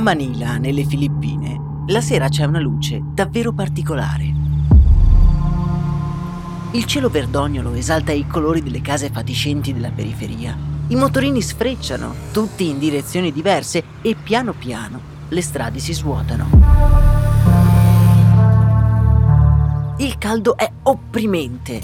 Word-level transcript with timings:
A 0.00 0.02
Manila, 0.02 0.56
nelle 0.56 0.86
Filippine, 0.86 1.84
la 1.88 2.00
sera 2.00 2.30
c'è 2.30 2.46
una 2.46 2.58
luce 2.58 3.02
davvero 3.12 3.52
particolare. 3.52 4.32
Il 6.72 6.86
cielo 6.86 7.10
verdognolo 7.10 7.74
esalta 7.74 8.10
i 8.10 8.26
colori 8.26 8.62
delle 8.62 8.80
case 8.80 9.10
fatiscenti 9.10 9.74
della 9.74 9.90
periferia. 9.90 10.56
I 10.86 10.94
motorini 10.94 11.42
sfrecciano, 11.42 12.14
tutti 12.32 12.70
in 12.70 12.78
direzioni 12.78 13.30
diverse, 13.30 13.84
e 14.00 14.14
piano 14.14 14.54
piano 14.54 15.00
le 15.28 15.42
strade 15.42 15.78
si 15.78 15.92
svuotano. 15.92 16.48
Il 19.98 20.16
caldo 20.16 20.56
è 20.56 20.72
opprimente 20.84 21.78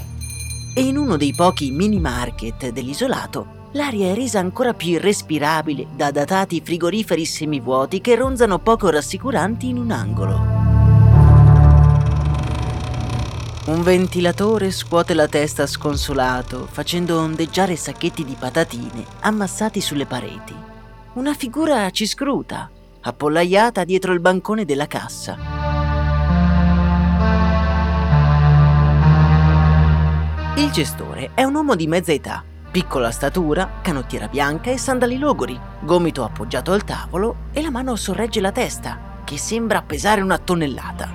e 0.74 0.80
in 0.80 0.96
uno 0.96 1.18
dei 1.18 1.34
pochi 1.34 1.70
mini 1.70 2.00
market 2.00 2.70
dell'isolato 2.70 3.55
l'aria 3.72 4.12
è 4.12 4.14
resa 4.14 4.38
ancora 4.38 4.72
più 4.72 4.90
irrespirabile 4.90 5.86
da 5.94 6.10
datati 6.10 6.60
frigoriferi 6.60 7.24
semivuoti 7.24 8.00
che 8.00 8.14
ronzano 8.14 8.58
poco 8.58 8.90
rassicuranti 8.90 9.68
in 9.68 9.78
un 9.78 9.90
angolo. 9.90 10.64
Un 13.66 13.82
ventilatore 13.82 14.70
scuote 14.70 15.12
la 15.12 15.26
testa 15.26 15.66
sconsolato, 15.66 16.68
facendo 16.70 17.18
ondeggiare 17.18 17.74
sacchetti 17.74 18.24
di 18.24 18.36
patatine 18.38 19.04
ammassati 19.22 19.80
sulle 19.80 20.06
pareti. 20.06 20.54
Una 21.14 21.34
figura 21.34 21.90
ci 21.90 22.06
scruta, 22.06 22.70
appollaiata 23.00 23.82
dietro 23.82 24.12
il 24.12 24.20
bancone 24.20 24.64
della 24.64 24.86
cassa. 24.86 25.36
Il 30.56 30.70
gestore 30.70 31.32
è 31.34 31.42
un 31.42 31.54
uomo 31.56 31.74
di 31.74 31.88
mezza 31.88 32.12
età, 32.12 32.44
Piccola 32.76 33.10
statura, 33.10 33.78
canottiera 33.80 34.28
bianca 34.28 34.70
e 34.70 34.76
sandali 34.76 35.16
logori, 35.16 35.58
gomito 35.80 36.22
appoggiato 36.24 36.72
al 36.72 36.84
tavolo 36.84 37.48
e 37.54 37.62
la 37.62 37.70
mano 37.70 37.96
sorregge 37.96 38.38
la 38.42 38.52
testa, 38.52 39.22
che 39.24 39.38
sembra 39.38 39.80
pesare 39.80 40.20
una 40.20 40.36
tonnellata. 40.36 41.10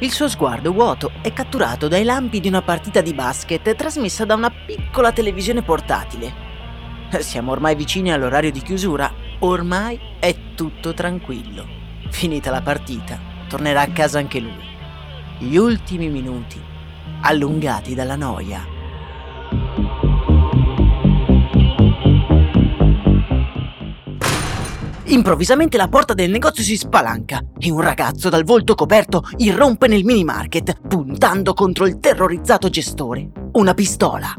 Il 0.00 0.10
suo 0.10 0.28
sguardo 0.28 0.74
vuoto 0.74 1.10
è 1.22 1.32
catturato 1.32 1.88
dai 1.88 2.04
lampi 2.04 2.40
di 2.40 2.48
una 2.48 2.60
partita 2.60 3.00
di 3.00 3.14
basket 3.14 3.74
trasmessa 3.76 4.26
da 4.26 4.34
una 4.34 4.50
piccola 4.50 5.10
televisione 5.10 5.62
portatile. 5.62 6.34
Siamo 7.20 7.52
ormai 7.52 7.74
vicini 7.74 8.12
all'orario 8.12 8.52
di 8.52 8.60
chiusura, 8.60 9.10
ormai 9.38 9.98
è 10.18 10.52
tutto 10.54 10.92
tranquillo. 10.92 11.64
Finita 12.10 12.50
la 12.50 12.60
partita, 12.60 13.18
tornerà 13.48 13.80
a 13.80 13.90
casa 13.90 14.18
anche 14.18 14.40
lui. 14.40 14.68
Gli 15.38 15.56
ultimi 15.56 16.10
minuti, 16.10 16.60
allungati 17.22 17.94
dalla 17.94 18.16
noia. 18.16 18.74
Improvvisamente 25.08 25.76
la 25.76 25.86
porta 25.86 26.14
del 26.14 26.30
negozio 26.30 26.64
si 26.64 26.76
spalanca 26.76 27.40
e 27.58 27.70
un 27.70 27.80
ragazzo 27.80 28.28
dal 28.28 28.42
volto 28.42 28.74
coperto 28.74 29.22
irrompe 29.36 29.86
nel 29.86 30.02
mini 30.02 30.24
market, 30.24 30.80
puntando 30.80 31.54
contro 31.54 31.86
il 31.86 32.00
terrorizzato 32.00 32.68
gestore. 32.68 33.30
Una 33.52 33.72
pistola. 33.72 34.34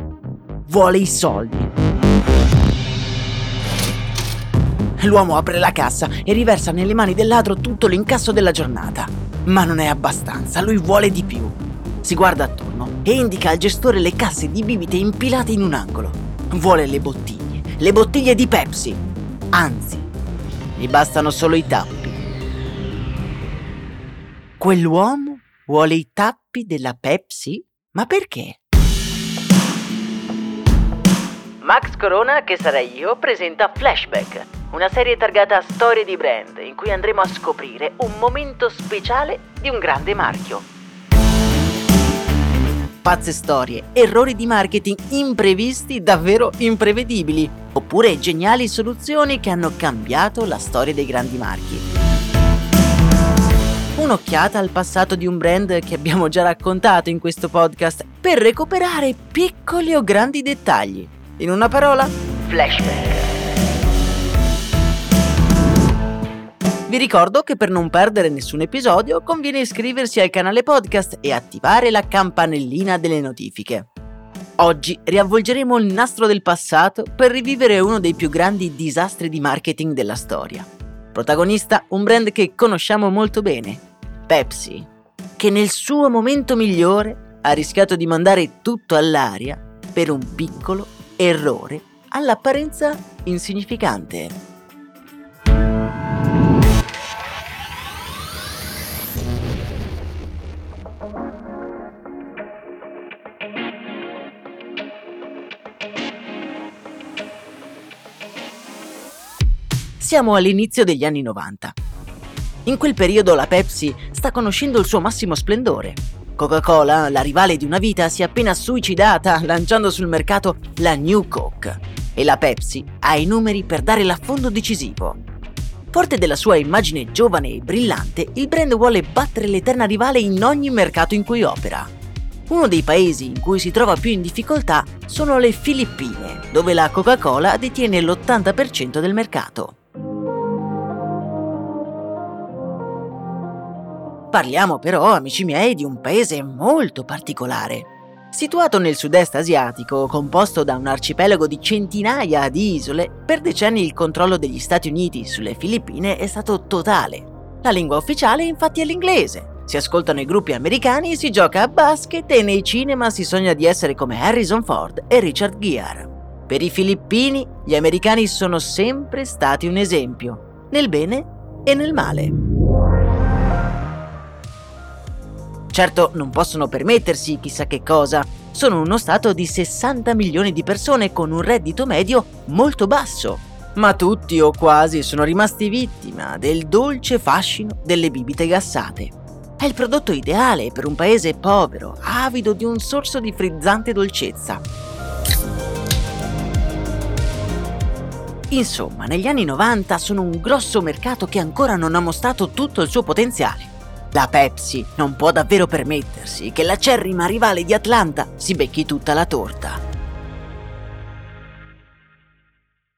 Vuole 0.67 0.97
i 0.97 1.06
soldi. 1.06 1.69
L'uomo 5.03 5.38
apre 5.38 5.57
la 5.57 5.72
cassa 5.72 6.09
e 6.25 6.33
riversa 6.33 6.73
nelle 6.73 6.94
mani 6.94 7.13
del 7.13 7.27
ladro 7.27 7.56
tutto 7.56 7.88
l'incasso 7.88 8.33
della 8.33 8.51
giornata. 8.51 9.07
Ma 9.45 9.63
non 9.63 9.79
è 9.79 9.85
abbastanza, 9.85 10.59
lui 10.59 10.77
vuole 10.77 11.09
di 11.09 11.23
più. 11.23 11.50
Si 12.01 12.13
guarda 12.13 12.44
attorno 12.44 13.00
e 13.03 13.13
indica 13.13 13.51
al 13.51 13.57
gestore 13.57 14.00
le 14.00 14.13
casse 14.17 14.51
di 14.51 14.63
bibite 14.63 14.97
impilate 14.97 15.53
in 15.53 15.61
un 15.61 15.73
angolo. 15.73 16.11
Vuole 16.56 16.85
le 16.85 17.00
bottiglie, 17.00 17.61
le 17.77 17.94
bottiglie 17.94 18.35
di 18.35 18.47
Pepsi. 18.47 18.94
Anzi, 19.50 20.06
gli 20.77 20.88
bastano 20.88 21.31
solo 21.31 21.55
i 21.55 21.65
tappi. 21.65 22.15
Quell'uomo 24.57 25.39
vuole 25.65 25.95
i 25.95 26.11
tappi 26.13 26.65
della 26.65 26.95
Pepsi? 26.99 27.65
Ma 27.91 28.05
perché? 28.05 28.59
Max 31.61 31.97
Corona, 31.97 32.43
che 32.43 32.57
sarei 32.57 32.95
io, 32.95 33.17
presenta 33.17 33.71
Flashback, 33.73 34.45
una 34.71 34.88
serie 34.88 35.17
targata 35.17 35.57
a 35.57 35.61
storie 35.61 36.05
di 36.05 36.15
brand 36.15 36.59
in 36.59 36.75
cui 36.75 36.91
andremo 36.91 37.21
a 37.21 37.27
scoprire 37.27 37.94
un 37.97 38.13
momento 38.19 38.69
speciale 38.69 39.39
di 39.59 39.69
un 39.69 39.79
grande 39.79 40.13
marchio 40.13 40.76
pazze 43.07 43.31
storie, 43.31 43.84
errori 43.94 44.35
di 44.35 44.45
marketing 44.45 44.97
imprevisti 45.12 46.03
davvero 46.03 46.51
imprevedibili, 46.57 47.50
oppure 47.72 48.19
geniali 48.19 48.68
soluzioni 48.68 49.40
che 49.40 49.50
hanno 49.50 49.72
cambiato 49.78 50.44
la 50.44 50.57
storia 50.57 50.94
dei 50.94 51.06
grandi 51.06 51.38
marchi. 51.38 51.79
Un'occhiata 53.95 54.59
al 54.59 54.72
passato 54.72 55.16
di 55.16 55.25
un 55.25 55.38
brand 55.38 55.79
che 55.79 55.95
abbiamo 55.95 56.28
già 56.28 56.44
raccontato 56.44 57.09
in 57.09 57.19
questo 57.19 57.47
podcast 57.47 58.03
per 58.19 58.40
recuperare 58.40 59.16
piccoli 59.31 59.94
o 59.94 60.03
grandi 60.03 60.41
dettagli. 60.41 61.07
In 61.38 61.50
una 61.50 61.69
parola, 61.69 62.06
flashback. 62.47 63.16
Vi 66.97 67.03
ricordo 67.03 67.44
che 67.44 67.56
per 67.56 67.69
non 67.69 67.91
perdere 67.91 68.28
nessun 68.28 68.62
episodio 68.62 69.22
conviene 69.22 69.59
iscriversi 69.59 70.19
al 70.19 70.31
canale 70.31 70.63
podcast 70.63 71.19
e 71.22 71.31
attivare 71.31 71.91
la 71.91 72.07
campanellina 72.07 72.98
delle 72.98 73.21
notifiche. 73.21 73.89
Oggi 74.56 75.00
riavvolgeremo 75.04 75.77
il 75.77 75.94
nastro 75.94 76.25
del 76.25 76.42
passato 76.42 77.04
per 77.16 77.30
rivivere 77.30 77.80
uno 77.80 78.00
dei 78.00 78.16
più 78.16 78.31
grandi 78.31 78.74
disastri 78.74 79.30
di 79.30 79.39
marketing 79.39 79.94
della 79.94 80.16
storia. 80.16 80.66
Protagonista 81.13 81.86
un 81.89 82.04
brand 82.04 82.31
che 82.31 82.54
conosciamo 82.56 83.12
molto 83.12 83.44
bene, 83.44 83.80
Pepsi, 84.25 84.83
che 85.36 85.51
nel 85.51 85.69
suo 85.69 86.10
momento 86.10 86.56
migliore 86.56 87.38
ha 87.42 87.51
rischiato 87.51 87.95
di 87.95 88.07
mandare 88.07 88.62
tutto 88.63 88.95
all'aria 88.95 89.77
per 89.94 90.10
un 90.10 90.33
piccolo 90.33 90.88
errore 91.16 91.80
all'apparenza 92.10 92.98
insignificante. 93.25 94.46
Siamo 110.07 110.36
all'inizio 110.36 110.86
degli 110.86 111.04
anni 111.04 111.21
90. 111.21 111.74
In 112.63 112.77
quel 112.77 112.94
periodo 112.94 113.36
la 113.36 113.45
Pepsi 113.45 113.94
sta 114.12 114.31
conoscendo 114.31 114.80
il 114.80 114.86
suo 114.86 115.01
massimo 115.01 115.36
splendore. 115.36 115.94
Coca-Cola, 116.33 117.09
la 117.09 117.19
rivale 117.19 117.57
di 117.57 117.65
una 117.65 117.77
vita, 117.77 118.07
si 118.07 118.21
è 118.21 118.25
appena 118.25 118.54
suicidata 118.54 119.42
lanciando 119.44 119.92
sul 119.92 120.07
mercato 120.07 120.59
la 120.75 120.95
New 120.95 121.27
Coke 121.27 121.77
e 122.13 122.24
la 122.24 122.38
Pepsi 122.38 122.86
ha 123.00 123.18
i 123.18 123.25
numeri 123.25 123.65
per 123.65 123.81
dare 123.81 124.06
l'affondo 124.06 124.50
decisivo. 124.50 125.13
Forte 125.92 126.18
della 126.18 126.38
sua 126.38 126.56
immagine 126.56 127.12
giovane 127.12 127.50
e 127.50 127.59
brillante, 127.59 128.30
il 128.36 128.48
brand 128.48 128.77
vuole 128.77 129.01
battere 129.04 129.48
l'eterna 129.48 129.83
rivale 129.83 130.19
in 130.19 130.42
ogni 130.42 130.69
mercato 130.69 131.15
in 131.15 131.25
cui 131.25 131.44
opera. 131.44 131.86
Uno 132.48 132.68
dei 132.69 132.81
paesi 132.81 133.25
in 133.25 133.42
cui 133.42 133.59
si 133.59 133.71
trova 133.71 133.98
più 133.98 134.12
in 134.12 134.21
difficoltà 134.21 134.86
sono 135.06 135.38
le 135.38 135.51
Filippine, 135.51 136.39
dove 136.54 136.74
la 136.74 136.89
Coca-Cola 136.92 137.57
detiene 137.57 138.00
l'80% 138.00 139.01
del 139.01 139.13
mercato. 139.13 139.75
Parliamo 144.38 144.78
però, 144.78 145.13
amici 145.13 145.44
miei, 145.44 145.74
di 145.74 145.84
un 145.84 146.00
paese 146.00 146.44
molto 146.44 147.04
particolare. 147.04 147.81
Situato 148.30 148.78
nel 148.78 148.95
sud-est 148.95 149.34
asiatico, 149.34 150.06
composto 150.06 150.63
da 150.63 150.75
un 150.75 150.86
arcipelago 150.86 151.48
di 151.48 151.60
centinaia 151.60 152.48
di 152.50 152.75
isole, 152.75 153.10
per 153.25 153.42
decenni 153.42 153.84
il 153.84 153.94
controllo 153.94 154.38
degli 154.38 154.60
Stati 154.60 154.89
Uniti 154.89 155.25
sulle 155.25 155.56
Filippine 155.56 156.18
è 156.18 156.28
stato 156.28 156.68
totale. 156.68 157.24
La 157.63 157.72
lingua 157.72 157.98
ufficiale 157.98 158.44
infatti 158.44 158.80
è 158.80 158.86
l'inglese. 158.86 159.63
Si 159.66 159.75
ascoltano 159.75 160.22
i 160.22 160.25
gruppi 160.25 160.54
americani, 160.54 161.16
si 161.16 161.31
gioca 161.31 161.63
a 161.63 161.68
basket 161.68 162.31
e 162.31 162.44
nei 162.44 162.63
cinema 162.63 163.10
si 163.10 163.24
sogna 163.24 163.54
di 163.54 163.66
essere 163.66 163.95
come 163.95 164.22
Harrison 164.22 164.63
Ford 164.63 165.06
e 165.07 165.19
Richard 165.19 165.57
Gere. 165.57 166.07
Per 166.45 166.62
i 166.62 166.69
filippini, 166.69 167.44
gli 167.66 167.74
americani 167.74 168.28
sono 168.28 168.60
sempre 168.60 169.25
stati 169.25 169.66
un 169.66 169.78
esempio, 169.78 170.68
nel 170.69 170.90
bene 170.90 171.25
e 171.63 171.74
nel 171.74 171.92
male. 171.92 172.46
Certo 175.77 176.09
non 176.15 176.31
possono 176.31 176.68
permettersi 176.68 177.38
chissà 177.39 177.68
che 177.68 177.83
cosa, 177.83 178.25
sono 178.50 178.81
uno 178.81 178.97
stato 178.97 179.31
di 179.31 179.45
60 179.45 180.15
milioni 180.15 180.51
di 180.51 180.63
persone 180.63 181.13
con 181.13 181.31
un 181.31 181.41
reddito 181.41 181.85
medio 181.85 182.25
molto 182.45 182.88
basso, 182.88 183.38
ma 183.75 183.94
tutti 183.94 184.39
o 184.39 184.51
quasi 184.51 185.03
sono 185.03 185.24
rimasti 185.24 185.69
vittima 185.69 186.39
del 186.39 186.65
dolce 186.65 187.19
fascino 187.19 187.77
delle 187.83 188.09
bibite 188.09 188.47
gassate. 188.47 189.09
È 189.56 189.65
il 189.65 189.75
prodotto 189.75 190.12
ideale 190.12 190.71
per 190.71 190.88
un 190.88 190.95
paese 190.95 191.35
povero, 191.35 191.95
avido 192.01 192.53
di 192.53 192.63
un 192.63 192.80
sorso 192.80 193.19
di 193.19 193.31
frizzante 193.31 193.94
dolcezza. 193.94 194.59
Insomma, 198.50 199.06
negli 199.06 199.27
anni 199.27 199.45
90 199.45 199.95
sono 200.00 200.23
un 200.23 200.41
grosso 200.41 200.81
mercato 200.81 201.27
che 201.27 201.38
ancora 201.38 201.75
non 201.75 201.94
ha 201.94 202.00
mostrato 202.00 202.50
tutto 202.50 202.81
il 202.81 202.89
suo 202.89 203.03
potenziale. 203.03 203.75
La 204.12 204.27
Pepsi 204.27 204.86
non 204.95 205.15
può 205.15 205.31
davvero 205.31 205.68
permettersi 205.68 206.51
che 206.51 206.63
la 206.63 206.77
cerrima 206.77 207.25
rivale 207.25 207.63
di 207.63 207.74
Atlanta 207.74 208.27
si 208.36 208.56
becchi 208.56 208.86
tutta 208.86 209.13
la 209.13 209.25
torta. 209.25 209.80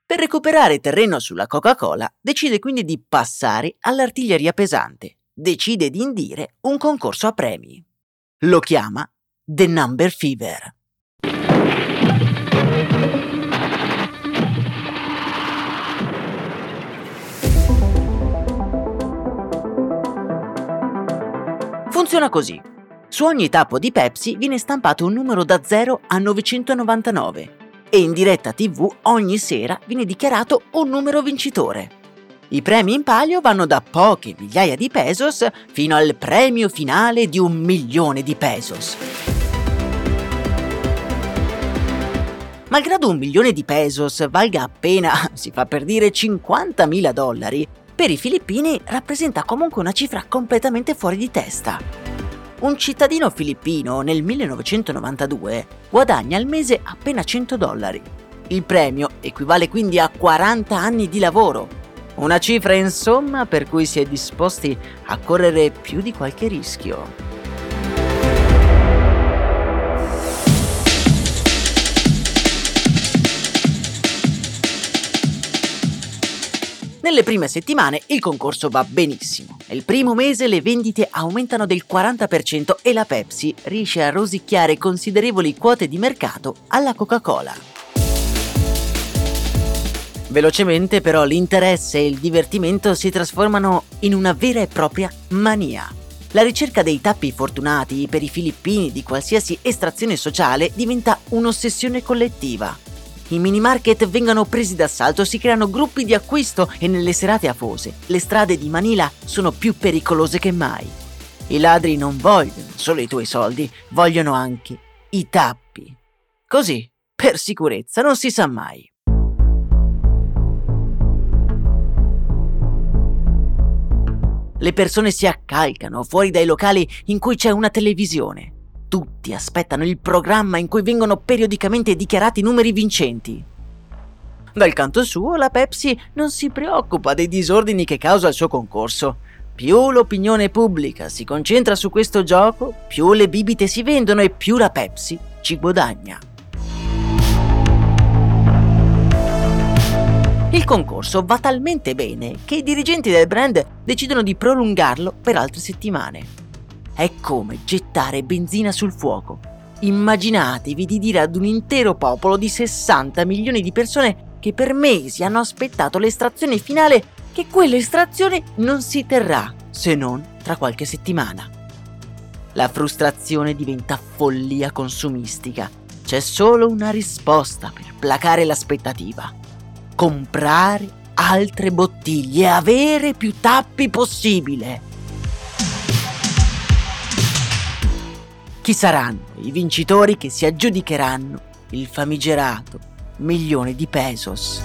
Per 0.06 0.18
recuperare 0.18 0.80
terreno 0.80 1.20
sulla 1.20 1.46
Coca-Cola, 1.46 2.12
decide 2.20 2.58
quindi 2.58 2.84
di 2.84 3.00
passare 3.08 3.76
all'artiglieria 3.82 4.54
pesante. 4.54 5.18
Decide 5.32 5.90
di 5.90 6.02
indire 6.02 6.56
un 6.62 6.78
concorso 6.78 7.28
a 7.28 7.32
premi. 7.32 7.84
Lo 8.40 8.60
chiama 8.60 9.08
The 9.44 9.68
Number 9.68 10.12
Fever. 10.12 10.79
Funziona 22.00 22.30
così. 22.30 22.58
Su 23.10 23.26
ogni 23.26 23.50
tappo 23.50 23.78
di 23.78 23.92
Pepsi 23.92 24.38
viene 24.38 24.58
stampato 24.58 25.04
un 25.04 25.12
numero 25.12 25.44
da 25.44 25.60
0 25.62 26.00
a 26.08 26.18
999 26.18 27.58
e 27.90 28.00
in 28.00 28.14
diretta 28.14 28.54
TV 28.54 28.90
ogni 29.02 29.38
sera 29.38 29.78
viene 29.84 30.06
dichiarato 30.06 30.62
un 30.72 30.88
numero 30.88 31.22
vincitore. 31.22 31.92
I 32.48 32.62
premi 32.62 32.94
in 32.94 33.04
palio 33.04 33.42
vanno 33.42 33.66
da 33.66 33.82
poche 33.82 34.34
migliaia 34.38 34.78
di 34.78 34.88
pesos 34.90 35.46
fino 35.74 35.98
al 35.98 36.16
premio 36.16 36.70
finale 36.70 37.28
di 37.28 37.38
un 37.38 37.58
milione 37.58 38.24
di 38.24 38.36
pesos. 38.36 38.96
Malgrado 42.70 43.10
un 43.10 43.18
milione 43.18 43.52
di 43.52 43.66
pesos 43.66 44.26
valga 44.30 44.62
appena, 44.62 45.30
si 45.34 45.52
fa 45.52 45.66
per 45.66 45.84
dire, 45.84 46.12
50.000 46.12 47.12
dollari, 47.12 47.68
per 48.00 48.10
i 48.10 48.16
filippini 48.16 48.80
rappresenta 48.86 49.44
comunque 49.44 49.82
una 49.82 49.92
cifra 49.92 50.24
completamente 50.26 50.96
fuori 50.96 51.18
di 51.18 51.30
testa. 51.30 51.78
Un 52.62 52.78
cittadino 52.78 53.30
filippino 53.30 54.00
nel 54.00 54.24
1992 54.24 55.68
guadagna 55.90 56.38
al 56.38 56.46
mese 56.46 56.80
appena 56.82 57.26
100 57.26 57.58
dollari. 57.58 58.02
Il 58.48 58.64
premio 58.64 59.10
equivale 59.20 59.68
quindi 59.68 60.00
a 60.00 60.08
40 60.08 60.78
anni 60.78 61.10
di 61.10 61.20
lavoro. 61.20 61.68
Una 62.16 62.38
cifra 62.38 62.74
insomma 62.74 63.46
per 63.46 63.68
cui 63.68 63.86
si 63.86 64.00
è 64.00 64.06
disposti 64.06 64.78
a 65.08 65.18
correre 65.18 65.70
più 65.70 66.00
di 66.00 66.14
qualche 66.14 66.48
rischio. 66.48 67.29
Nelle 77.20 77.32
prime 77.32 77.50
settimane 77.50 78.02
il 78.06 78.22
concorso 78.22 78.70
va 78.70 78.86
benissimo. 78.86 79.58
Nel 79.68 79.84
primo 79.84 80.14
mese 80.14 80.48
le 80.48 80.62
vendite 80.62 81.06
aumentano 81.12 81.66
del 81.66 81.84
40% 81.86 82.78
e 82.82 82.94
la 82.94 83.04
Pepsi 83.04 83.54
riesce 83.64 84.02
a 84.02 84.10
rosicchiare 84.10 84.78
considerevoli 84.78 85.54
quote 85.58 85.90
di 85.90 85.98
mercato 85.98 86.56
alla 86.68 86.94
Coca-Cola. 86.94 87.54
Velocemente 90.30 91.02
però 91.02 91.26
l'interesse 91.26 91.98
e 91.98 92.08
il 92.08 92.20
divertimento 92.20 92.96
si 92.96 93.10
trasformano 93.10 93.84
in 94.00 94.14
una 94.14 94.32
vera 94.32 94.62
e 94.62 94.68
propria 94.68 95.12
mania. 95.32 95.94
La 96.32 96.44
ricerca 96.44 96.84
dei 96.84 97.02
tappi 97.02 97.34
fortunati 97.34 98.08
per 98.10 98.24
i 98.24 98.30
filippini 98.30 98.94
di 98.94 99.04
qualsiasi 99.04 99.60
estrazione 99.62 100.16
sociale 100.16 100.72
diventa 100.74 101.20
un'ossessione 101.32 102.02
collettiva. 102.02 102.89
I 103.32 103.38
mini 103.38 103.60
market 103.60 104.08
vengono 104.08 104.46
presi 104.46 104.76
d'assalto, 104.76 105.24
si 105.24 105.38
creano 105.38 105.70
gruppi 105.70 106.04
di 106.04 106.16
acquisto 106.16 106.72
e 106.80 106.88
nelle 106.88 107.14
serate 107.14 107.48
afose 107.48 107.94
le 108.08 108.20
strade 108.20 108.58
di 108.58 108.70
Manila 108.70 109.12
sono 109.24 109.52
più 109.52 109.78
pericolose 109.78 110.40
che 110.40 110.52
mai. 110.52 110.88
I 111.48 111.60
ladri 111.60 111.96
non 111.96 112.18
vogliono 112.18 112.70
solo 112.74 113.02
i 113.02 113.08
tuoi 113.08 113.26
soldi, 113.26 113.70
vogliono 113.90 114.34
anche 114.34 114.80
i 115.10 115.30
tappi. 115.30 115.96
Così, 116.48 116.90
per 117.14 117.38
sicurezza, 117.38 118.02
non 118.02 118.16
si 118.16 118.32
sa 118.32 118.48
mai. 118.48 118.92
Le 124.58 124.74
persone 124.74 125.12
si 125.12 125.28
accalcano 125.28 126.04
fuori 126.04 126.32
dai 126.32 126.46
locali 126.46 126.88
in 127.06 127.20
cui 127.20 127.36
c'è 127.36 127.52
una 127.52 127.70
televisione 127.70 128.54
tutti 128.90 129.34
aspettano 129.34 129.86
il 129.86 129.98
programma 129.98 130.58
in 130.58 130.68
cui 130.68 130.82
vengono 130.82 131.16
periodicamente 131.16 131.96
dichiarati 131.96 132.42
numeri 132.42 132.74
vincenti. 132.74 133.42
Dal 134.52 134.74
canto 134.74 135.06
suo, 135.06 135.38
la 135.38 135.50
Pepsi 135.50 135.98
non 136.14 136.32
si 136.32 136.50
preoccupa 136.50 137.14
dei 137.14 137.30
disordini 137.30 137.86
che 137.86 137.98
causa 137.98 138.28
il 138.28 138.34
suo 138.34 138.50
concorso. 138.50 139.18
Più 139.56 139.92
l'opinione 139.92 140.50
pubblica 140.50 141.08
si 141.08 141.24
concentra 141.24 141.76
su 141.76 141.90
questo 141.90 142.24
gioco, 142.24 142.74
più 142.88 143.14
le 143.14 143.30
bibite 143.30 143.68
si 143.68 143.84
vendono 143.84 144.22
e 144.22 144.32
più 144.32 144.58
la 144.58 144.70
Pepsi 144.70 145.18
ci 145.42 145.58
guadagna. 145.58 146.20
Il 150.52 150.64
concorso 150.66 151.24
va 151.24 151.38
talmente 151.38 151.94
bene 151.94 152.38
che 152.44 152.56
i 152.56 152.64
dirigenti 152.64 153.12
del 153.12 153.28
brand 153.28 153.64
decidono 153.84 154.24
di 154.24 154.36
prolungarlo 154.36 155.14
per 155.22 155.36
altre 155.36 155.60
settimane. 155.60 156.39
È 157.00 157.12
come 157.22 157.60
gettare 157.64 158.24
benzina 158.24 158.74
sul 158.74 158.92
fuoco. 158.92 159.40
Immaginatevi 159.80 160.84
di 160.84 161.00
dire 161.00 161.22
ad 161.22 161.38
un 161.38 161.46
intero 161.46 161.96
popolo 161.96 162.36
di 162.36 162.50
60 162.50 163.24
milioni 163.24 163.62
di 163.62 163.72
persone 163.72 164.36
che 164.42 164.52
per 164.52 164.74
mesi 164.74 165.24
hanno 165.24 165.40
aspettato 165.40 165.98
l'estrazione 165.98 166.58
finale 166.58 167.02
che 167.32 167.48
quell'estrazione 167.48 168.44
non 168.56 168.82
si 168.82 169.06
terrà 169.06 169.54
se 169.70 169.96
non 169.96 170.22
tra 170.44 170.58
qualche 170.58 170.84
settimana. 170.84 171.50
La 172.52 172.68
frustrazione 172.68 173.56
diventa 173.56 173.98
follia 173.98 174.74
consumistica. 174.74 175.72
C'è 176.04 176.20
solo 176.20 176.68
una 176.68 176.90
risposta 176.90 177.72
per 177.74 177.94
placare 177.98 178.44
l'aspettativa. 178.44 179.34
Comprare 179.96 180.90
altre 181.14 181.72
bottiglie 181.72 182.44
e 182.44 182.48
avere 182.48 183.14
più 183.14 183.36
tappi 183.40 183.90
possibile. 183.90 184.88
Chi 188.70 188.76
saranno 188.76 189.26
i 189.42 189.50
vincitori 189.50 190.16
che 190.16 190.30
si 190.30 190.46
aggiudicheranno 190.46 191.42
il 191.72 191.88
famigerato 191.88 192.80
milione 193.18 193.74
di 193.74 193.88
pesos? 193.88 194.62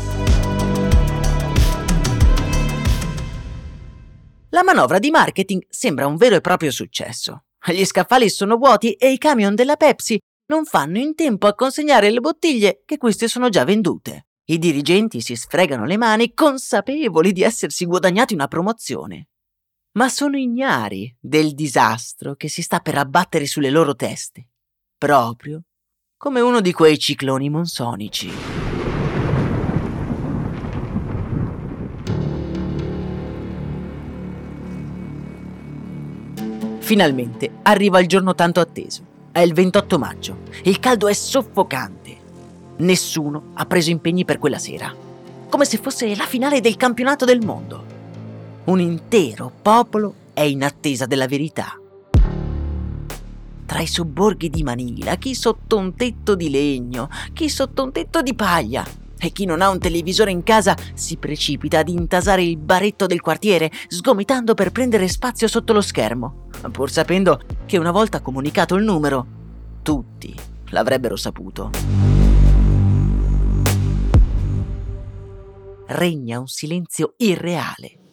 La 4.50 4.62
manovra 4.62 4.98
di 4.98 5.08
marketing 5.08 5.64
sembra 5.70 6.06
un 6.06 6.16
vero 6.16 6.36
e 6.36 6.42
proprio 6.42 6.70
successo. 6.70 7.44
Gli 7.66 7.82
scaffali 7.86 8.28
sono 8.28 8.58
vuoti 8.58 8.92
e 8.92 9.10
i 9.10 9.16
camion 9.16 9.54
della 9.54 9.76
Pepsi 9.76 10.20
non 10.48 10.66
fanno 10.66 10.98
in 10.98 11.14
tempo 11.14 11.46
a 11.46 11.54
consegnare 11.54 12.10
le 12.10 12.20
bottiglie 12.20 12.82
che 12.84 12.98
queste 12.98 13.26
sono 13.26 13.48
già 13.48 13.64
vendute. 13.64 14.26
I 14.50 14.58
dirigenti 14.58 15.22
si 15.22 15.34
sfregano 15.34 15.86
le 15.86 15.96
mani 15.96 16.34
consapevoli 16.34 17.32
di 17.32 17.40
essersi 17.40 17.86
guadagnati 17.86 18.34
una 18.34 18.48
promozione. 18.48 19.28
Ma 19.96 20.08
sono 20.08 20.36
ignari 20.36 21.14
del 21.20 21.54
disastro 21.54 22.34
che 22.34 22.48
si 22.48 22.62
sta 22.62 22.80
per 22.80 22.98
abbattere 22.98 23.46
sulle 23.46 23.70
loro 23.70 23.94
teste, 23.94 24.48
proprio 24.98 25.62
come 26.16 26.40
uno 26.40 26.60
di 26.60 26.72
quei 26.72 26.98
cicloni 26.98 27.48
monsonici. 27.48 28.28
Finalmente 36.80 37.58
arriva 37.62 38.00
il 38.00 38.08
giorno 38.08 38.34
tanto 38.34 38.58
atteso. 38.58 39.28
È 39.30 39.38
il 39.38 39.54
28 39.54 39.98
maggio. 40.00 40.38
Il 40.64 40.80
caldo 40.80 41.06
è 41.06 41.12
soffocante. 41.12 42.16
Nessuno 42.78 43.52
ha 43.54 43.64
preso 43.66 43.90
impegni 43.90 44.24
per 44.24 44.38
quella 44.38 44.58
sera. 44.58 44.92
Come 45.48 45.64
se 45.64 45.78
fosse 45.78 46.16
la 46.16 46.26
finale 46.26 46.60
del 46.60 46.76
campionato 46.76 47.24
del 47.24 47.44
mondo. 47.44 47.93
Un 48.64 48.80
intero 48.80 49.52
popolo 49.62 50.14
è 50.32 50.42
in 50.42 50.64
attesa 50.64 51.06
della 51.06 51.26
verità. 51.26 51.78
Tra 53.66 53.80
i 53.80 53.86
sobborghi 53.86 54.50
di 54.50 54.62
Manila, 54.62 55.16
chi 55.16 55.34
sotto 55.34 55.76
un 55.76 55.94
tetto 55.94 56.34
di 56.34 56.50
legno, 56.50 57.08
chi 57.32 57.48
sotto 57.48 57.82
un 57.82 57.92
tetto 57.92 58.22
di 58.22 58.34
paglia, 58.34 58.86
e 59.18 59.30
chi 59.30 59.44
non 59.44 59.62
ha 59.62 59.70
un 59.70 59.78
televisore 59.78 60.30
in 60.30 60.42
casa 60.42 60.76
si 60.94 61.16
precipita 61.16 61.78
ad 61.78 61.88
intasare 61.88 62.42
il 62.42 62.56
baretto 62.56 63.06
del 63.06 63.20
quartiere, 63.20 63.70
sgomitando 63.88 64.54
per 64.54 64.72
prendere 64.72 65.08
spazio 65.08 65.48
sotto 65.48 65.72
lo 65.72 65.80
schermo 65.80 66.44
pur 66.70 66.90
sapendo 66.90 67.40
che 67.66 67.78
una 67.78 67.90
volta 67.90 68.20
comunicato 68.20 68.74
il 68.74 68.84
numero, 68.84 69.26
tutti 69.82 70.34
l'avrebbero 70.70 71.16
saputo. 71.16 71.70
Regna 75.86 76.38
un 76.38 76.46
silenzio 76.46 77.14
irreale. 77.18 78.03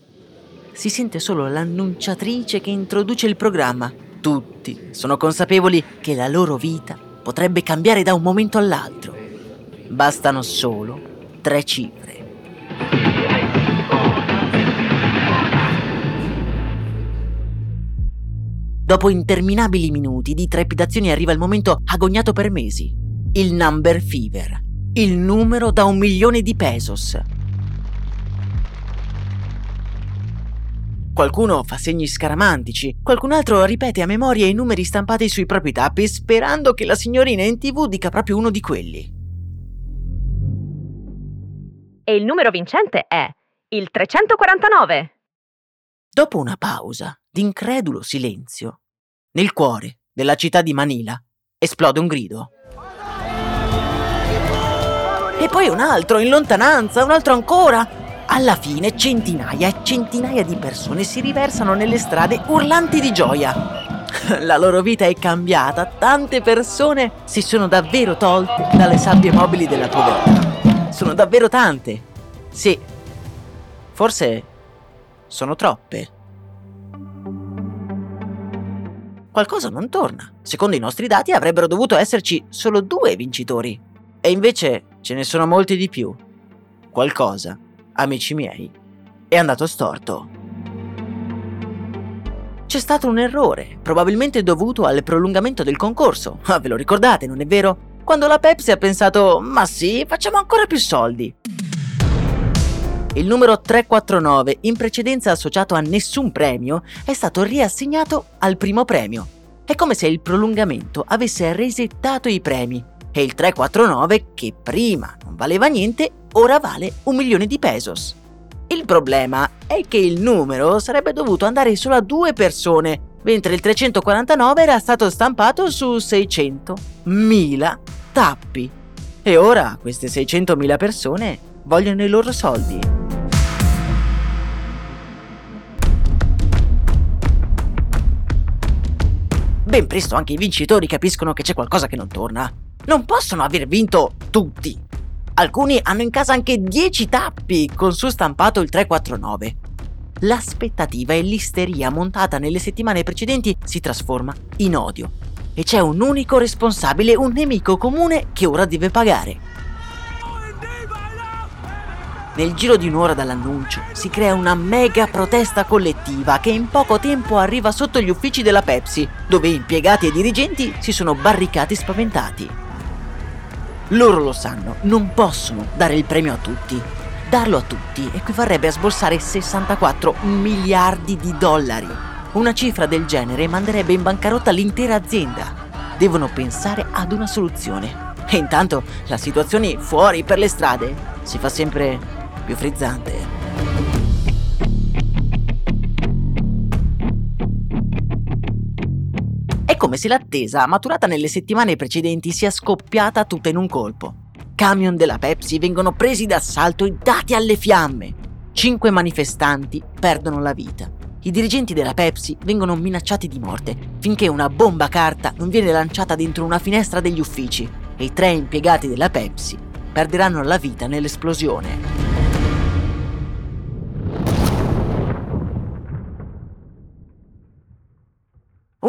Si 0.74 0.90
sente 0.90 1.20
solo 1.20 1.48
l'annunciatrice 1.48 2.62
che 2.62 2.70
introduce 2.70 3.28
il 3.28 3.36
programma. 3.36 3.92
Tutti 4.20 4.90
sono 4.92 5.18
consapevoli 5.18 5.84
che 6.00 6.16
la 6.16 6.28
loro 6.28 6.56
vita 6.56 6.98
potrebbe 7.22 7.62
cambiare 7.62 8.04
da 8.04 8.14
un 8.14 8.22
momento 8.22 8.58
all'altro. 8.58 9.16
Bastano 9.90 10.42
solo 10.42 11.00
tre 11.42 11.64
cifre. 11.64 12.00
Dopo 18.84 19.10
interminabili 19.10 19.92
minuti 19.92 20.34
di 20.34 20.48
trepidazioni 20.48 21.12
arriva 21.12 21.32
il 21.32 21.38
momento 21.38 21.82
agognato 21.86 22.34
per 22.34 22.50
mesi. 22.50 22.94
Il 23.34 23.54
number 23.54 24.02
fever. 24.02 24.60
Il 24.94 25.18
numero 25.18 25.72
da 25.72 25.86
un 25.86 25.98
milione 25.98 26.42
di 26.42 26.56
pesos. 26.56 27.18
Qualcuno 31.14 31.62
fa 31.64 31.78
segni 31.78 32.08
scaramantici, 32.08 33.00
qualcun 33.04 33.34
altro 33.34 33.66
ripete 33.66 34.02
a 34.02 34.06
memoria 34.06 34.48
i 34.48 34.54
numeri 34.54 34.86
stampati 34.86 35.28
sui 35.28 35.46
propri 35.46 35.74
tappi 35.74 36.08
sperando 36.08 36.74
che 36.74 36.86
la 36.86 36.96
signorina 36.96 37.44
in 37.44 37.60
tv 37.60 37.88
dica 37.88 38.10
proprio 38.10 38.38
uno 38.38 38.50
di 38.50 38.62
quelli. 38.62 39.20
E 42.06 42.16
il 42.16 42.24
numero 42.24 42.50
vincente 42.50 43.06
è 43.08 43.30
il 43.70 43.92
349. 43.92 45.18
Dopo 46.10 46.38
una 46.38 46.56
pausa 46.58 47.14
d'incredulo 47.30 48.02
silenzio, 48.02 48.80
nel 49.32 49.52
cuore 49.52 50.00
della 50.14 50.36
città 50.36 50.62
di 50.62 50.74
Manila 50.74 51.22
esplode 51.58 52.00
un 52.00 52.08
grido. 52.08 52.52
E 55.40 55.48
poi 55.50 55.68
un 55.68 55.80
altro 55.80 56.20
in 56.20 56.30
lontananza, 56.30 57.04
un 57.04 57.12
altro 57.12 57.34
ancora. 57.34 58.01
Alla 58.34 58.56
fine 58.56 58.96
centinaia 58.96 59.68
e 59.68 59.76
centinaia 59.84 60.46
di 60.46 60.56
persone 60.56 61.04
si 61.04 61.20
riversano 61.20 61.74
nelle 61.74 61.98
strade 61.98 62.42
urlanti 62.48 63.02
di 63.02 63.12
gioia. 63.12 64.08
La 64.40 64.56
loro 64.56 64.82
vita 64.82 65.06
è 65.06 65.14
cambiata, 65.14 65.86
tante 65.86 66.42
persone 66.42 67.12
si 67.26 67.42
sono 67.42 67.68
davvero 67.68 68.16
tolte 68.16 68.70
dalle 68.78 68.98
sabbie 68.98 69.34
mobili 69.34 69.68
della 69.68 69.90
povertà. 69.90 70.92
Sono 70.94 71.14
davvero 71.14 71.50
tante. 71.50 72.02
Sì, 72.50 72.80
forse 73.92 74.44
sono 75.28 75.56
troppe. 75.56 76.10
qualcosa 79.32 79.70
non 79.70 79.90
torna. 79.90 80.32
Secondo 80.42 80.78
i 80.78 80.80
nostri 80.80 81.08
dati 81.08 81.34
avrebbero 81.34 81.68
dovuto 81.68 81.98
esserci 81.98 82.44
solo 82.48 82.80
due 82.80 83.18
vincitori. 83.18 83.78
E 84.22 84.32
invece 84.32 84.84
ce 85.02 85.16
ne 85.16 85.26
sono 85.26 85.46
molti 85.46 85.76
di 85.76 85.90
più. 85.90 86.14
Qualcosa, 86.92 87.58
amici 87.94 88.34
miei, 88.34 88.72
è 89.28 89.38
andato 89.38 89.68
storto. 89.68 90.30
C'è 92.66 92.80
stato 92.80 93.08
un 93.08 93.20
errore, 93.20 93.78
probabilmente 93.82 94.44
dovuto 94.44 94.86
al 94.86 95.04
prolungamento 95.04 95.62
del 95.64 95.76
concorso. 95.76 96.40
Ah, 96.44 96.60
ve 96.60 96.70
lo 96.70 96.78
ricordate, 96.78 97.28
non 97.28 97.42
è 97.42 97.46
vero? 97.46 97.90
Quando 98.04 98.28
la 98.28 98.40
Pepsi 98.40 98.72
ha 98.72 98.78
pensato, 98.78 99.40
ma 99.42 99.66
sì, 99.66 100.06
facciamo 100.08 100.38
ancora 100.38 100.66
più 100.66 100.78
soldi. 100.78 101.36
Il 103.14 103.28
numero 103.28 103.60
349, 103.60 104.60
in 104.62 104.78
precedenza 104.78 105.32
associato 105.32 105.76
a 105.76 105.82
nessun 105.82 106.32
premio, 106.32 106.84
è 107.04 107.14
stato 107.14 107.44
riassegnato 107.44 108.28
al 108.38 108.56
primo 108.56 108.86
premio. 108.86 109.28
È 109.66 109.76
come 109.76 109.94
se 109.94 110.08
il 110.08 110.22
prolungamento 110.22 111.04
avesse 111.06 111.52
resettato 111.54 112.30
i 112.30 112.40
premi 112.40 112.82
e 113.12 113.22
il 113.22 113.34
349, 113.34 114.28
che 114.34 114.54
prima 114.64 115.14
non 115.26 115.36
valeva 115.36 115.68
niente, 115.68 116.10
ora 116.34 116.60
vale 116.60 116.94
un 117.04 117.16
milione 117.16 117.46
di 117.46 117.60
pesos. 117.60 118.16
Il 118.68 118.86
problema 118.86 119.50
è 119.68 119.82
che 119.88 119.98
il 119.98 120.22
numero 120.22 120.80
sarebbe 120.80 121.12
dovuto 121.12 121.46
andare 121.46 121.76
solo 121.76 121.96
a 121.96 122.02
due 122.02 122.34
persone, 122.34 123.18
mentre 123.24 123.54
il 123.54 123.60
349 123.60 124.62
era 124.62 124.80
stato 124.80 125.10
stampato 125.10 125.70
su 125.70 125.98
600.000 125.98 127.78
tappi. 128.14 128.70
E 129.24 129.38
ora 129.38 129.78
queste 129.80 130.08
600.000 130.08 130.78
persone 130.78 131.40
vogliono 131.64 132.04
i 132.04 132.08
loro 132.08 132.32
soldi. 132.32 132.80
Ben 139.64 139.88
presto 139.88 140.16
anche 140.16 140.34
i 140.34 140.38
vincitori 140.38 140.88
capiscono 140.88 141.34
che 141.34 141.44
c'è 141.44 141.54
qualcosa 141.54 141.88
che 141.88 141.96
non 141.96 142.08
torna. 142.08 142.52
Non 142.86 143.06
possono 143.06 143.44
aver 143.44 143.68
vinto 143.68 144.14
tutti. 144.30 144.90
Alcuni 145.42 145.80
hanno 145.82 146.04
in 146.04 146.12
casa 146.12 146.34
anche 146.34 146.62
10 146.62 147.10
tappi 147.10 147.68
con 147.74 147.94
su 147.94 148.10
stampato 148.10 148.60
il 148.60 148.70
349. 148.70 149.56
L'aspettativa 150.20 151.14
e 151.14 151.24
l'isteria 151.24 151.90
montata 151.90 152.38
nelle 152.38 152.60
settimane 152.60 153.02
precedenti 153.02 153.58
si 153.64 153.80
trasforma 153.80 154.36
in 154.58 154.76
odio. 154.76 155.10
E 155.56 155.64
c'è 155.64 155.80
un 155.80 156.00
unico 156.00 156.38
responsabile, 156.38 157.16
un 157.16 157.32
nemico 157.32 157.78
comune 157.78 158.28
che 158.34 158.46
ora 158.46 158.66
deve 158.66 158.92
pagare. 158.92 159.40
Nel 162.36 162.54
giro 162.54 162.78
di 162.78 162.88
un'ora 162.88 163.16
dall'annuncio 163.16 163.82
si 163.94 164.12
crea 164.12 164.36
una 164.36 164.54
mega 164.54 165.08
protesta 165.08 165.64
collettiva 165.64 166.38
che 166.38 166.52
in 166.52 166.70
poco 166.70 167.00
tempo 167.00 167.40
arriva 167.40 167.72
sotto 167.72 168.00
gli 168.00 168.12
uffici 168.12 168.44
della 168.44 168.62
Pepsi, 168.62 169.10
dove 169.28 169.48
impiegati 169.48 170.06
e 170.06 170.12
dirigenti 170.12 170.72
si 170.78 170.92
sono 170.92 171.16
barricati 171.16 171.74
spaventati. 171.74 172.70
Loro 173.94 174.22
lo 174.22 174.32
sanno, 174.32 174.78
non 174.84 175.12
possono 175.14 175.68
dare 175.76 175.96
il 175.96 176.06
premio 176.06 176.34
a 176.34 176.38
tutti. 176.38 176.82
Darlo 177.30 177.58
a 177.58 177.62
tutti 177.62 178.10
equivarrebbe 178.14 178.68
a 178.68 178.72
sborsare 178.72 179.20
64 179.20 180.16
miliardi 180.22 181.18
di 181.18 181.36
dollari. 181.38 181.90
Una 182.34 182.54
cifra 182.54 182.86
del 182.86 183.06
genere 183.06 183.50
manderebbe 183.50 183.92
in 183.92 184.02
bancarotta 184.02 184.52
l'intera 184.52 184.96
azienda. 184.96 185.54
Devono 185.98 186.30
pensare 186.34 186.86
ad 186.90 187.12
una 187.12 187.28
soluzione. 187.28 188.14
E 188.28 188.38
intanto 188.38 188.82
la 189.08 189.18
situazione 189.18 189.78
fuori 189.78 190.24
per 190.24 190.38
le 190.38 190.48
strade 190.48 190.96
si 191.24 191.38
fa 191.38 191.50
sempre 191.50 192.00
più 192.46 192.56
frizzante. 192.56 193.31
Come 199.82 199.98
se 199.98 200.08
l'attesa, 200.08 200.68
maturata 200.68 201.08
nelle 201.08 201.28
settimane 201.28 201.76
precedenti, 201.76 202.30
sia 202.30 202.52
scoppiata 202.52 203.26
tutta 203.26 203.50
in 203.50 203.58
un 203.58 203.68
colpo. 203.68 204.14
Camion 204.54 204.96
della 204.96 205.18
Pepsi 205.18 205.58
vengono 205.58 205.92
presi 205.92 206.28
d'assalto 206.28 206.86
e 206.86 206.98
dati 207.02 207.34
alle 207.34 207.56
fiamme. 207.56 208.14
Cinque 208.52 208.92
manifestanti 208.92 209.82
perdono 210.00 210.40
la 210.40 210.54
vita. 210.54 210.88
I 211.24 211.32
dirigenti 211.32 211.74
della 211.74 211.96
Pepsi 211.96 212.38
vengono 212.46 212.76
minacciati 212.76 213.28
di 213.28 213.40
morte 213.40 213.76
finché 213.98 214.28
una 214.28 214.50
bomba 214.50 214.88
carta 214.88 215.34
non 215.38 215.50
viene 215.50 215.72
lanciata 215.72 216.14
dentro 216.14 216.46
una 216.46 216.60
finestra 216.60 217.00
degli 217.00 217.20
uffici 217.20 217.68
e 217.98 218.04
i 218.04 218.14
tre 218.14 218.30
impiegati 218.30 218.88
della 218.88 219.10
Pepsi 219.10 219.58
perderanno 219.92 220.44
la 220.44 220.60
vita 220.60 220.86
nell'esplosione. 220.86 221.91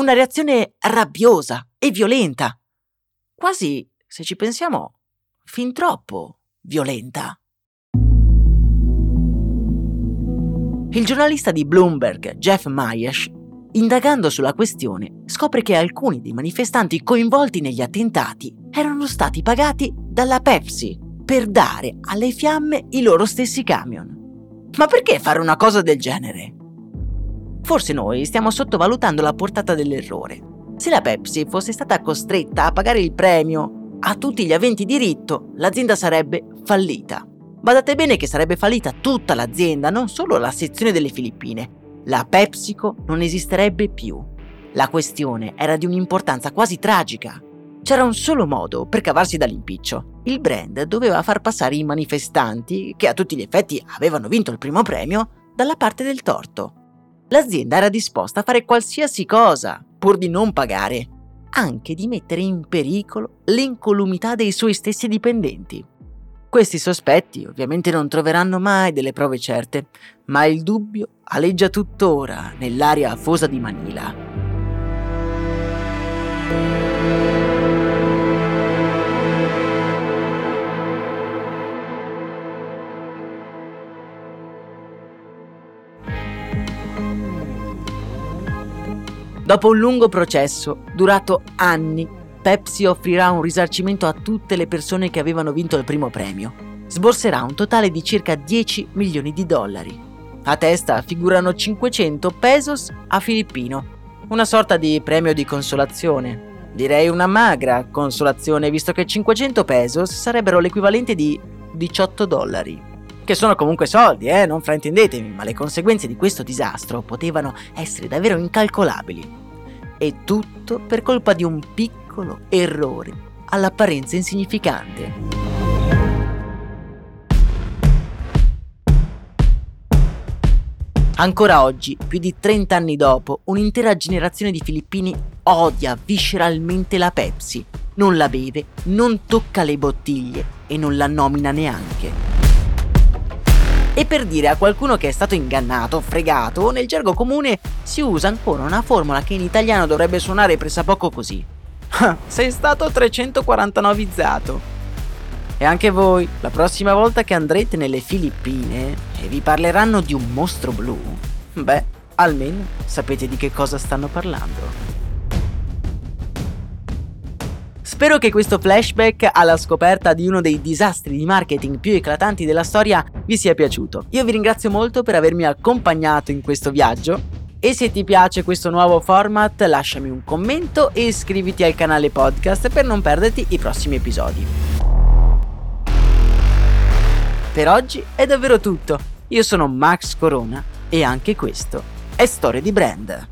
Una 0.02 0.14
reazione 0.14 0.74
rabbiosa 0.80 1.64
e 1.78 1.92
violenta. 1.92 2.58
Quasi, 3.36 3.88
se 4.04 4.24
ci 4.24 4.34
pensiamo, 4.34 4.98
fin 5.44 5.72
troppo 5.72 6.40
violenta. 6.62 7.40
Il 10.90 11.04
giornalista 11.06 11.52
di 11.52 11.64
Bloomberg, 11.64 12.36
Jeff 12.38 12.66
Mayesh, 12.66 13.30
indagando 13.74 14.28
sulla 14.28 14.54
questione, 14.54 15.22
scopre 15.26 15.62
che 15.62 15.76
alcuni 15.76 16.20
dei 16.20 16.32
manifestanti 16.32 17.04
coinvolti 17.04 17.60
negli 17.60 17.80
attentati 17.80 18.52
erano 18.72 19.06
stati 19.06 19.40
pagati 19.42 19.94
dalla 19.96 20.40
Pepsi 20.40 20.98
per 21.24 21.46
dare 21.46 21.98
alle 22.08 22.32
fiamme 22.32 22.86
i 22.88 23.02
loro 23.02 23.24
stessi 23.24 23.62
camion. 23.62 24.68
Ma 24.78 24.86
perché 24.88 25.20
fare 25.20 25.38
una 25.38 25.54
cosa 25.54 25.80
del 25.80 26.00
genere? 26.00 26.56
Forse 27.62 27.92
noi 27.92 28.24
stiamo 28.24 28.50
sottovalutando 28.50 29.22
la 29.22 29.34
portata 29.34 29.74
dell'errore. 29.74 30.40
Se 30.76 30.90
la 30.90 31.00
Pepsi 31.00 31.46
fosse 31.48 31.72
stata 31.72 32.00
costretta 32.00 32.66
a 32.66 32.72
pagare 32.72 33.00
il 33.00 33.12
premio 33.12 33.96
a 34.00 34.16
tutti 34.16 34.44
gli 34.44 34.52
aventi 34.52 34.84
diritto, 34.84 35.52
l'azienda 35.56 35.94
sarebbe 35.94 36.44
fallita. 36.64 37.24
Badate 37.60 37.94
bene 37.94 38.16
che 38.16 38.26
sarebbe 38.26 38.56
fallita 38.56 38.92
tutta 39.00 39.34
l'azienda, 39.34 39.90
non 39.90 40.08
solo 40.08 40.38
la 40.38 40.50
sezione 40.50 40.90
delle 40.90 41.08
Filippine. 41.08 42.00
La 42.06 42.26
PepsiCo 42.28 42.96
non 43.06 43.20
esisterebbe 43.20 43.88
più. 43.90 44.20
La 44.72 44.88
questione 44.88 45.52
era 45.56 45.76
di 45.76 45.86
un'importanza 45.86 46.50
quasi 46.50 46.80
tragica. 46.80 47.40
C'era 47.82 48.02
un 48.02 48.14
solo 48.14 48.44
modo 48.46 48.86
per 48.86 49.02
cavarsi 49.02 49.36
dall'impiccio. 49.36 50.20
Il 50.24 50.40
brand 50.40 50.82
doveva 50.82 51.22
far 51.22 51.40
passare 51.40 51.76
i 51.76 51.84
manifestanti, 51.84 52.94
che 52.96 53.06
a 53.06 53.14
tutti 53.14 53.36
gli 53.36 53.42
effetti 53.42 53.80
avevano 53.96 54.26
vinto 54.26 54.50
il 54.50 54.58
primo 54.58 54.82
premio, 54.82 55.28
dalla 55.54 55.76
parte 55.76 56.02
del 56.02 56.22
torto. 56.22 56.81
L'azienda 57.32 57.78
era 57.78 57.88
disposta 57.88 58.40
a 58.40 58.42
fare 58.42 58.66
qualsiasi 58.66 59.24
cosa, 59.24 59.82
pur 59.98 60.18
di 60.18 60.28
non 60.28 60.52
pagare, 60.52 61.08
anche 61.48 61.94
di 61.94 62.06
mettere 62.06 62.42
in 62.42 62.66
pericolo 62.68 63.38
l'incolumità 63.44 64.34
dei 64.34 64.52
suoi 64.52 64.74
stessi 64.74 65.08
dipendenti. 65.08 65.82
Questi 66.50 66.76
sospetti 66.76 67.46
ovviamente 67.46 67.90
non 67.90 68.10
troveranno 68.10 68.58
mai 68.60 68.92
delle 68.92 69.12
prove 69.12 69.38
certe, 69.38 69.86
ma 70.26 70.44
il 70.44 70.62
dubbio 70.62 71.08
aleggia 71.24 71.70
tuttora 71.70 72.52
nell'area 72.58 73.12
afosa 73.12 73.46
di 73.46 73.58
Manila. 73.58 74.31
Dopo 89.44 89.68
un 89.68 89.78
lungo 89.78 90.08
processo, 90.08 90.84
durato 90.94 91.42
anni, 91.56 92.08
Pepsi 92.40 92.84
offrirà 92.84 93.30
un 93.30 93.42
risarcimento 93.42 94.06
a 94.06 94.12
tutte 94.12 94.54
le 94.54 94.68
persone 94.68 95.10
che 95.10 95.18
avevano 95.18 95.52
vinto 95.52 95.76
il 95.76 95.84
primo 95.84 96.10
premio. 96.10 96.54
Sborserà 96.86 97.42
un 97.42 97.54
totale 97.54 97.90
di 97.90 98.04
circa 98.04 98.36
10 98.36 98.88
milioni 98.92 99.32
di 99.32 99.44
dollari. 99.44 100.00
A 100.44 100.56
testa 100.56 101.02
figurano 101.02 101.54
500 101.54 102.30
pesos 102.30 102.92
a 103.08 103.18
Filippino, 103.18 103.84
una 104.28 104.44
sorta 104.44 104.76
di 104.76 105.00
premio 105.02 105.32
di 105.32 105.44
consolazione. 105.44 106.70
Direi 106.72 107.08
una 107.08 107.26
magra 107.26 107.86
consolazione, 107.90 108.70
visto 108.70 108.92
che 108.92 109.06
500 109.06 109.64
pesos 109.64 110.12
sarebbero 110.12 110.60
l'equivalente 110.60 111.16
di 111.16 111.38
18 111.72 112.26
dollari. 112.26 112.91
Che 113.24 113.34
sono 113.36 113.54
comunque 113.54 113.86
soldi, 113.86 114.26
eh, 114.26 114.46
non 114.46 114.62
fraintendetemi, 114.62 115.28
ma 115.30 115.44
le 115.44 115.54
conseguenze 115.54 116.08
di 116.08 116.16
questo 116.16 116.42
disastro 116.42 117.02
potevano 117.02 117.54
essere 117.74 118.08
davvero 118.08 118.36
incalcolabili. 118.36 119.40
E 119.96 120.24
tutto 120.24 120.80
per 120.80 121.02
colpa 121.02 121.32
di 121.32 121.44
un 121.44 121.60
piccolo 121.72 122.40
errore 122.48 123.12
all'apparenza 123.50 124.16
insignificante. 124.16 125.40
Ancora 131.16 131.62
oggi, 131.62 131.96
più 132.08 132.18
di 132.18 132.34
30 132.40 132.74
anni 132.74 132.96
dopo, 132.96 133.42
un'intera 133.44 133.96
generazione 133.96 134.50
di 134.50 134.60
filippini 134.64 135.14
odia 135.44 135.96
visceralmente 136.04 136.98
la 136.98 137.12
Pepsi, 137.12 137.64
non 137.94 138.16
la 138.16 138.28
beve, 138.28 138.64
non 138.84 139.20
tocca 139.26 139.62
le 139.62 139.78
bottiglie 139.78 140.44
e 140.66 140.76
non 140.76 140.96
la 140.96 141.06
nomina 141.06 141.52
neanche. 141.52 142.41
E 143.94 144.06
per 144.06 144.24
dire 144.24 144.48
a 144.48 144.56
qualcuno 144.56 144.96
che 144.96 145.08
è 145.08 145.12
stato 145.12 145.34
ingannato, 145.34 146.00
fregato, 146.00 146.70
nel 146.70 146.86
gergo 146.86 147.12
comune 147.12 147.58
si 147.82 148.00
usa 148.00 148.28
ancora 148.28 148.62
una 148.62 148.80
formula 148.80 149.22
che 149.22 149.34
in 149.34 149.42
italiano 149.42 149.86
dovrebbe 149.86 150.18
suonare 150.18 150.56
pressappoco 150.56 151.10
così. 151.10 151.44
sei 152.26 152.50
stato 152.50 152.86
349izzato. 152.86 154.58
E 155.58 155.64
anche 155.64 155.90
voi, 155.90 156.26
la 156.40 156.48
prossima 156.48 156.94
volta 156.94 157.22
che 157.22 157.34
andrete 157.34 157.76
nelle 157.76 158.00
Filippine 158.00 158.96
e 159.20 159.28
vi 159.28 159.40
parleranno 159.40 160.00
di 160.00 160.14
un 160.14 160.32
mostro 160.32 160.72
blu, 160.72 160.98
beh, 161.52 161.84
almeno 162.16 162.64
sapete 162.86 163.28
di 163.28 163.36
che 163.36 163.52
cosa 163.52 163.76
stanno 163.76 164.08
parlando. 164.08 164.90
Spero 167.92 168.16
che 168.16 168.30
questo 168.30 168.58
flashback 168.58 169.28
alla 169.30 169.58
scoperta 169.58 170.14
di 170.14 170.26
uno 170.26 170.40
dei 170.40 170.62
disastri 170.62 171.14
di 171.14 171.26
marketing 171.26 171.78
più 171.78 171.92
eclatanti 171.92 172.46
della 172.46 172.64
storia 172.64 173.04
vi 173.26 173.36
sia 173.36 173.52
piaciuto. 173.52 174.06
Io 174.10 174.24
vi 174.24 174.32
ringrazio 174.32 174.70
molto 174.70 175.02
per 175.02 175.14
avermi 175.14 175.44
accompagnato 175.44 176.30
in 176.30 176.40
questo 176.40 176.70
viaggio 176.70 177.20
e 177.60 177.74
se 177.74 177.92
ti 177.92 178.02
piace 178.02 178.44
questo 178.44 178.70
nuovo 178.70 178.98
format 179.00 179.60
lasciami 179.60 180.08
un 180.08 180.24
commento 180.24 180.90
e 180.94 181.02
iscriviti 181.04 181.64
al 181.64 181.74
canale 181.74 182.08
podcast 182.08 182.70
per 182.70 182.86
non 182.86 183.02
perderti 183.02 183.44
i 183.50 183.58
prossimi 183.58 183.96
episodi. 183.96 184.44
Per 187.52 187.68
oggi 187.68 188.02
è 188.14 188.24
davvero 188.24 188.58
tutto. 188.58 188.98
Io 189.28 189.42
sono 189.42 189.68
Max 189.68 190.16
Corona 190.16 190.64
e 190.88 191.02
anche 191.02 191.36
questo 191.36 191.82
è 192.16 192.24
Storia 192.24 192.62
di 192.62 192.72
Brand. 192.72 193.31